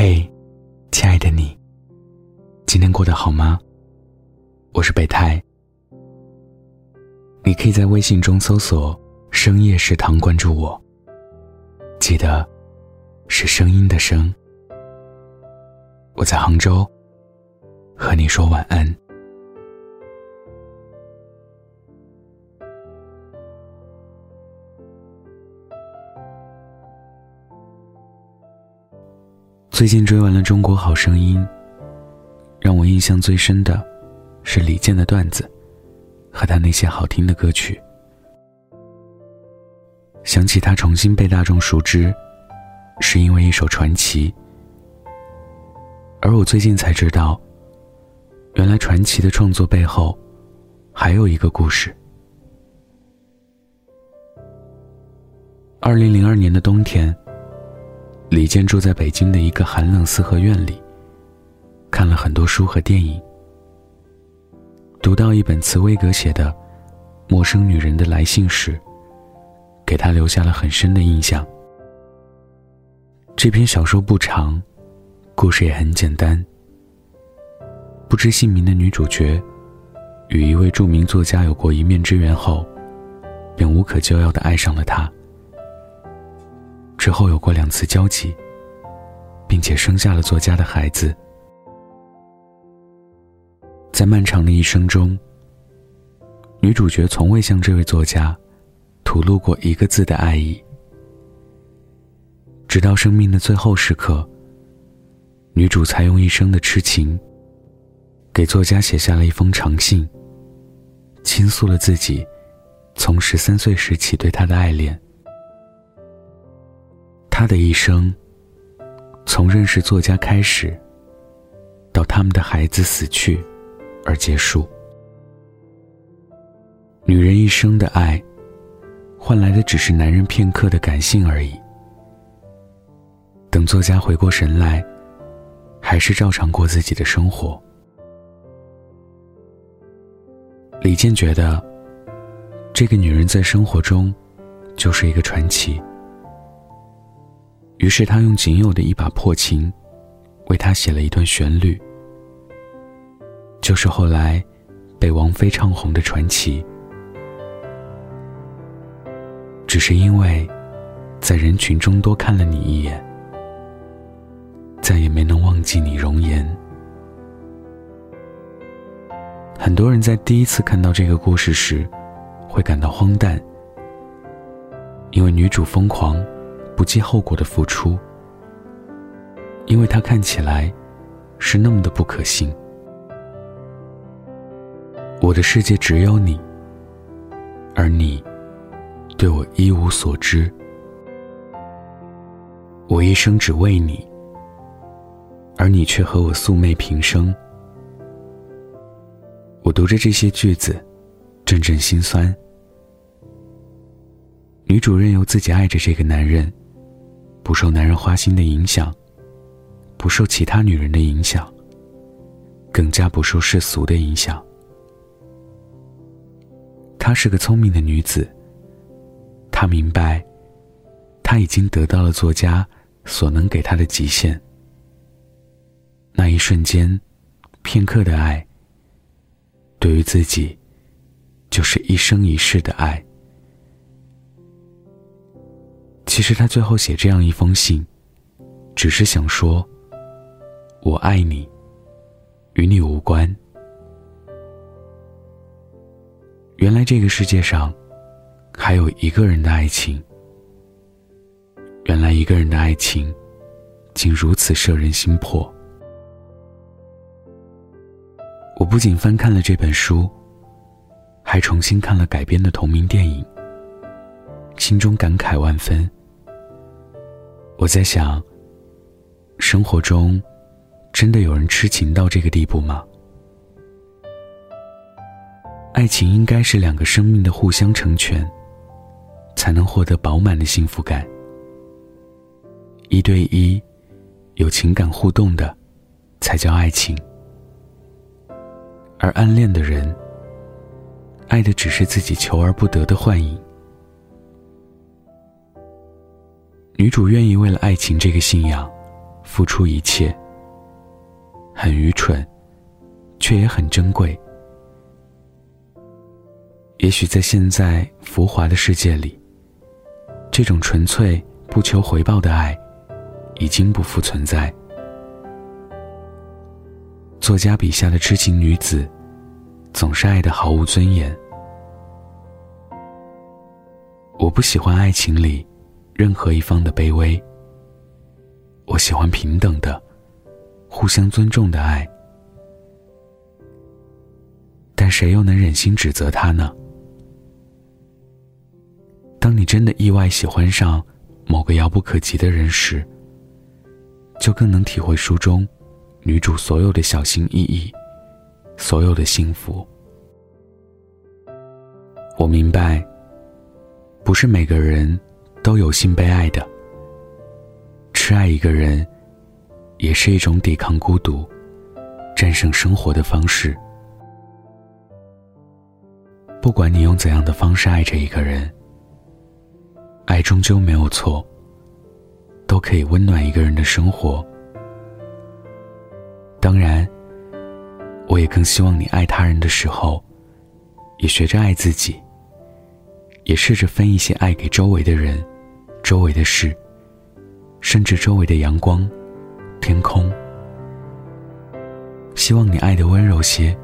[0.00, 0.22] 嘿，
[0.92, 1.58] 亲爱的你，
[2.68, 3.58] 今天过得好吗？
[4.72, 5.42] 我是备胎，
[7.42, 8.96] 你可以在微信中搜索
[9.32, 10.80] “深夜食堂”关注我，
[11.98, 12.48] 记得
[13.26, 14.32] 是声音的声。
[16.14, 16.86] 我在杭州，
[17.96, 18.86] 和你说晚安。
[29.78, 31.38] 最近追完了《中国好声音》，
[32.60, 33.80] 让我印象最深的
[34.42, 35.48] 是李健的段子
[36.32, 37.80] 和他那些好听的歌曲。
[40.24, 42.12] 想起他重新被大众熟知，
[42.98, 44.34] 是因为一首传奇。
[46.22, 47.40] 而我最近才知道，
[48.54, 50.18] 原来传奇的创作背后
[50.92, 51.96] 还有一个故事。
[55.78, 57.16] 二零零二年的冬天。
[58.30, 60.80] 李健住在北京的一个寒冷四合院里，
[61.90, 63.18] 看了很多书和电影，
[65.00, 66.50] 读到一本茨威格写的
[67.26, 68.78] 《陌生女人的来信》时，
[69.86, 71.46] 给他留下了很深的印象。
[73.34, 74.62] 这篇小说不长，
[75.34, 76.44] 故事也很简单。
[78.10, 79.42] 不知姓名的女主角，
[80.28, 82.66] 与一位著名作家有过一面之缘后，
[83.56, 85.10] 便无可救药的爱上了他。
[86.98, 88.34] 之后有过两次交集，
[89.48, 91.14] 并且生下了作家的孩子。
[93.92, 95.16] 在漫长的一生中，
[96.60, 98.36] 女主角从未向这位作家
[99.04, 100.62] 吐露过一个字的爱意。
[102.66, 104.28] 直到生命的最后时刻，
[105.54, 107.18] 女主才用一生的痴情，
[108.34, 110.06] 给作家写下了一封长信，
[111.22, 112.26] 倾诉了自己
[112.94, 115.00] 从十三岁时起对他的爱恋。
[117.38, 118.12] 他的一生，
[119.24, 120.76] 从认识作家开始，
[121.92, 123.40] 到他们的孩子死去，
[124.04, 124.68] 而结束。
[127.04, 128.20] 女人一生的爱，
[129.16, 131.52] 换来的只是男人片刻的感性而已。
[133.50, 134.84] 等作家回过神来，
[135.80, 137.56] 还是照常过自己的生活。
[140.80, 141.64] 李健觉得，
[142.72, 144.12] 这个女人在生活中，
[144.74, 145.80] 就是一个传奇。
[147.78, 149.72] 于是他用仅有的一把破琴，
[150.48, 151.80] 为她写了一段旋律，
[153.60, 154.44] 就是后来
[154.98, 156.64] 被王菲唱红的传奇。
[159.66, 160.48] 只是因为，
[161.20, 163.04] 在人群中多看了你一眼，
[164.80, 166.44] 再也没能忘记你容颜。
[169.56, 171.88] 很多人在第一次看到这个故事时，
[172.48, 173.40] 会感到荒诞，
[175.12, 176.16] 因为女主疯狂。
[176.78, 177.98] 不计后果的付出，
[179.66, 180.72] 因为他看起来
[181.40, 182.54] 是那么的不可信。
[185.20, 186.40] 我的世界只有你，
[187.74, 188.22] 而你
[189.16, 190.48] 对我一无所知。
[192.86, 194.08] 我一生只为你，
[195.56, 197.34] 而你却和我素昧平生。
[199.64, 200.80] 我读着这些句子，
[201.44, 202.32] 阵阵心酸。
[204.66, 206.52] 女主任由自己爱着这个男人。
[207.48, 208.94] 不受男人花心的影响，
[209.96, 211.50] 不受其他女人的影响，
[212.70, 214.44] 更加不受世俗的影响。
[216.98, 218.30] 她是个聪明的女子。
[219.50, 220.22] 她明白，
[221.22, 222.68] 她已经得到了作家
[223.06, 224.38] 所能给她的极限。
[226.12, 227.00] 那一瞬间，
[227.62, 228.46] 片刻的爱，
[229.78, 230.54] 对于自己，
[231.48, 233.02] 就是一生一世的爱。
[236.18, 237.86] 其实他最后写这样一封信，
[238.74, 239.64] 只是想说
[240.82, 241.48] ：“我爱你，
[242.54, 243.32] 与你无关。”
[246.58, 247.72] 原来这个世界上，
[248.52, 250.02] 还有一个人的爱情。
[251.84, 253.14] 原来一个人的爱情，
[253.94, 255.48] 竟如此摄人心魄。
[258.58, 260.10] 我不仅翻看了这本书，
[261.22, 263.24] 还重新看了改编的同名电影，
[264.56, 265.88] 心中感慨万分。
[267.58, 268.22] 我在想，
[269.40, 270.22] 生活中
[270.92, 272.84] 真的有人痴情到这个地步吗？
[275.74, 278.24] 爱情应该是两个生命的互相成全，
[279.34, 281.04] 才能获得饱满的幸福感。
[282.90, 283.60] 一对一，
[284.34, 285.52] 有情感互动的，
[286.20, 286.96] 才叫爱情。
[289.00, 289.92] 而暗恋的人，
[291.26, 293.36] 爱的只是自己求而不得的幻影。
[296.80, 298.70] 女主愿意为了爱情这个信仰，
[299.24, 300.16] 付出一切，
[301.52, 302.24] 很愚蠢，
[303.18, 304.16] 却也很珍贵。
[306.76, 309.20] 也许在现在浮华的世界里，
[310.30, 312.56] 这种纯粹不求回报的爱，
[313.40, 314.54] 已经不复存在。
[317.18, 318.88] 作家笔下的痴情女子，
[319.72, 321.12] 总是爱的毫无尊严。
[324.16, 325.44] 我不喜欢爱情里
[325.98, 327.20] 任何一方的卑微。
[328.66, 329.82] 我喜欢平等的、
[330.68, 331.84] 互相尊重的爱，
[334.76, 336.54] 但谁又能忍心指责他呢？
[339.18, 340.80] 当你真的意外喜欢上
[341.26, 342.86] 某个遥不可及的人时，
[344.20, 345.46] 就更能体会书中
[346.04, 347.72] 女主所有的小心翼翼，
[348.56, 349.66] 所有的幸福。
[352.16, 352.86] 我明白，
[354.04, 354.98] 不是每个人
[355.48, 356.46] 都有幸被爱的。
[357.94, 358.86] 痴爱一个人，
[359.78, 361.26] 也是一种抵抗孤独、
[362.14, 363.56] 战胜生活的方式。
[366.42, 368.52] 不管你用怎样的方式爱着一个人，
[370.04, 371.26] 爱终究没有错，
[372.46, 374.22] 都可以温暖一个人的生活。
[376.42, 376.86] 当然，
[378.06, 380.04] 我也更希望你爱他人的时候，
[380.98, 381.98] 也学着爱自己，
[383.24, 385.24] 也试着分一些爱给周围的人、
[385.88, 386.54] 周围的事。
[387.62, 388.86] 甚至周围的阳光、
[389.58, 390.12] 天空，
[392.14, 393.56] 希望你爱的温柔些、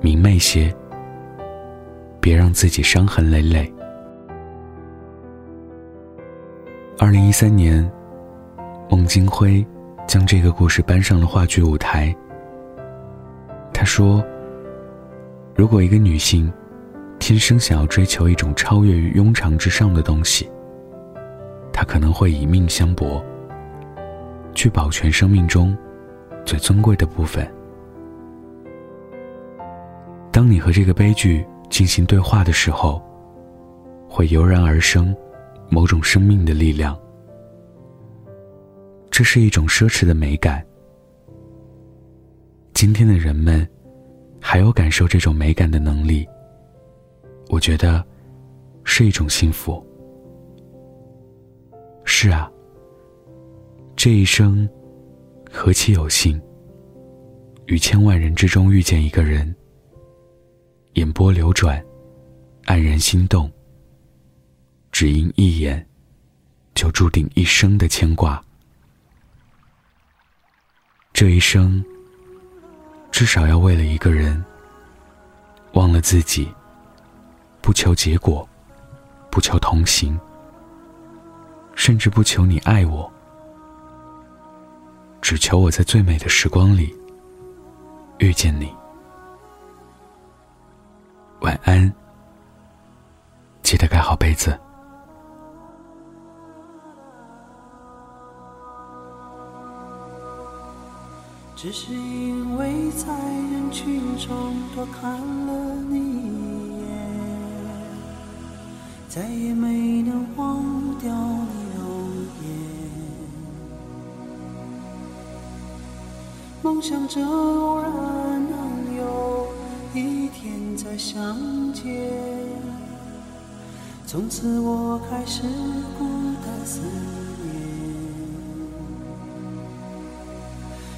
[0.00, 0.74] 明媚些，
[2.20, 3.72] 别让自己伤痕累累。
[6.98, 7.88] 二零一三年，
[8.90, 9.64] 孟京辉
[10.04, 12.12] 将这个故事搬上了话剧舞台。
[13.72, 14.20] 他说
[15.54, 16.52] ：“如果一个女性
[17.20, 20.50] 天生想要追求一种超越于庸常之上的东西。”
[21.76, 23.22] 他可能会以命相搏，
[24.54, 25.76] 去保全生命中
[26.42, 27.46] 最尊贵的部分。
[30.32, 33.02] 当你和这个悲剧进行对话的时候，
[34.08, 35.14] 会油然而生
[35.68, 36.98] 某种生命的力量。
[39.10, 40.64] 这是一种奢侈的美感。
[42.72, 43.68] 今天的人们
[44.40, 46.26] 还有感受这种美感的能力，
[47.50, 48.02] 我觉得
[48.82, 49.85] 是一种幸福。
[52.26, 52.50] 是啊，
[53.94, 54.68] 这一生
[55.48, 56.42] 何其有幸，
[57.66, 59.54] 于千万人之中遇见一个人，
[60.94, 61.80] 眼波流转，
[62.64, 63.48] 黯然心动，
[64.90, 65.86] 只因一眼，
[66.74, 68.42] 就注定一生的牵挂。
[71.12, 71.80] 这一生，
[73.12, 74.44] 至少要为了一个人，
[75.74, 76.52] 忘了自己，
[77.62, 78.48] 不求结果，
[79.30, 80.18] 不求同行。
[81.76, 83.08] 甚至不求你爱我，
[85.20, 86.92] 只求我在最美的时光里
[88.18, 88.74] 遇见你。
[91.42, 91.92] 晚安，
[93.62, 94.58] 记得盖好被子。
[101.54, 105.12] 只是因为在人群中多看
[105.46, 106.88] 了你一眼，
[109.08, 110.64] 再也没能忘
[110.98, 111.65] 掉你。
[116.76, 117.90] 梦想着偶然
[118.50, 119.48] 能有
[119.94, 121.34] 一天再相
[121.72, 121.82] 见，
[124.06, 125.40] 从此我开始
[125.98, 126.04] 孤
[126.44, 126.82] 单思
[127.42, 127.54] 念。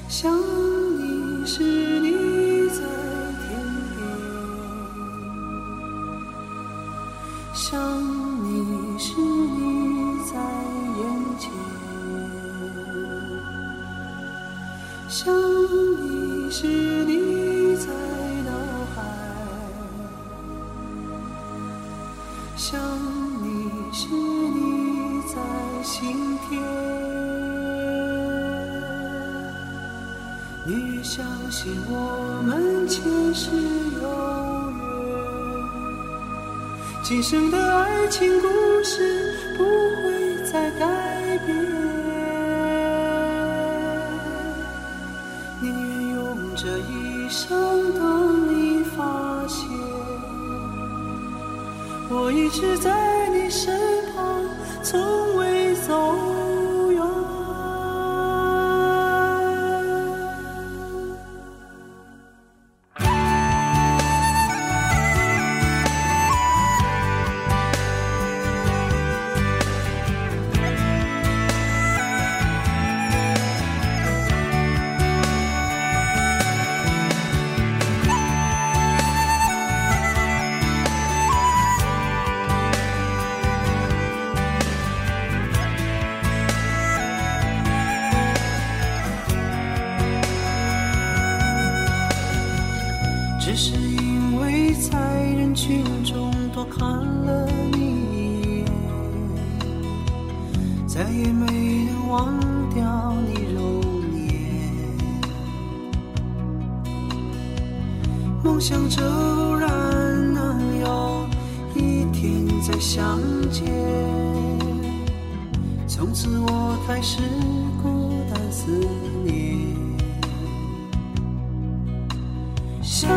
[0.09, 1.63] 想你时，
[2.01, 2.81] 你在
[3.47, 3.47] 天
[3.95, 4.03] 边；
[7.53, 8.18] 想
[16.51, 17.85] 是你在
[18.43, 18.51] 脑
[18.95, 19.03] 海，
[22.57, 22.79] 想
[23.43, 25.35] 你是你在
[25.83, 26.59] 心田。
[30.65, 33.03] 你相信我们前
[33.33, 33.51] 世
[34.01, 34.81] 有缘，
[37.03, 38.47] 今生的爱情故
[38.83, 41.78] 事不会再改变。
[47.29, 49.69] 生等你发现，
[52.09, 53.88] 我一直在你身
[95.61, 97.79] 群中多看了你
[98.13, 98.65] 一眼，
[100.87, 102.33] 再也没能忘
[102.73, 103.81] 掉你容
[104.15, 104.25] 颜。
[108.41, 109.69] 梦想着偶然
[110.33, 111.27] 能有
[111.75, 113.19] 一天再相
[113.51, 113.65] 见，
[115.89, 117.19] 从此我开始
[117.83, 118.71] 孤单思
[119.25, 119.67] 念。
[122.81, 123.09] 想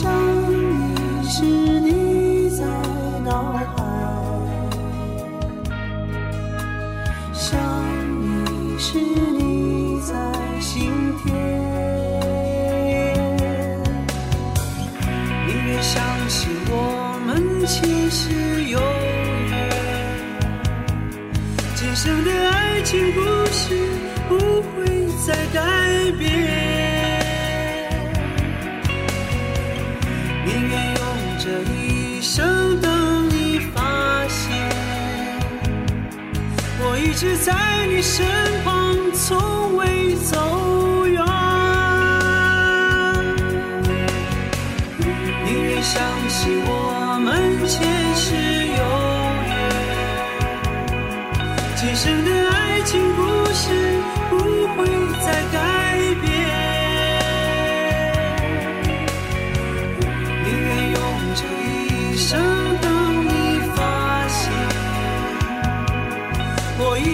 [0.00, 0.08] 想
[0.48, 2.64] 你时，你在
[3.24, 3.74] 脑海；
[7.34, 7.58] 想
[8.22, 10.14] 你时，你在
[10.60, 10.92] 心
[11.24, 11.34] 田。
[15.48, 18.30] 宁愿相信我们前世
[18.66, 18.78] 有
[19.50, 19.52] 约，
[21.74, 23.74] 今生的爱情故事
[24.28, 26.87] 不会再改变。
[37.20, 37.52] 直在
[37.88, 38.24] 你身
[38.62, 41.20] 旁，从未走远。
[45.44, 48.36] 宁愿相信我们前世
[48.68, 48.82] 有
[49.48, 49.50] 缘，
[51.74, 53.20] 今生的爱情故
[53.52, 53.98] 事
[54.30, 54.36] 不
[54.76, 54.86] 会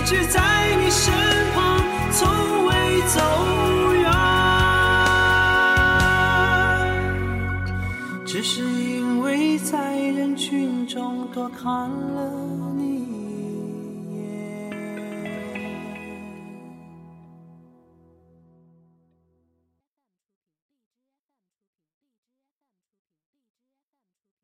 [0.05, 1.15] 直在你身
[1.55, 1.81] 旁，
[2.13, 2.73] 从未
[3.09, 3.21] 走
[3.95, 4.13] 远。
[8.27, 12.31] 只是因为在人群中多看了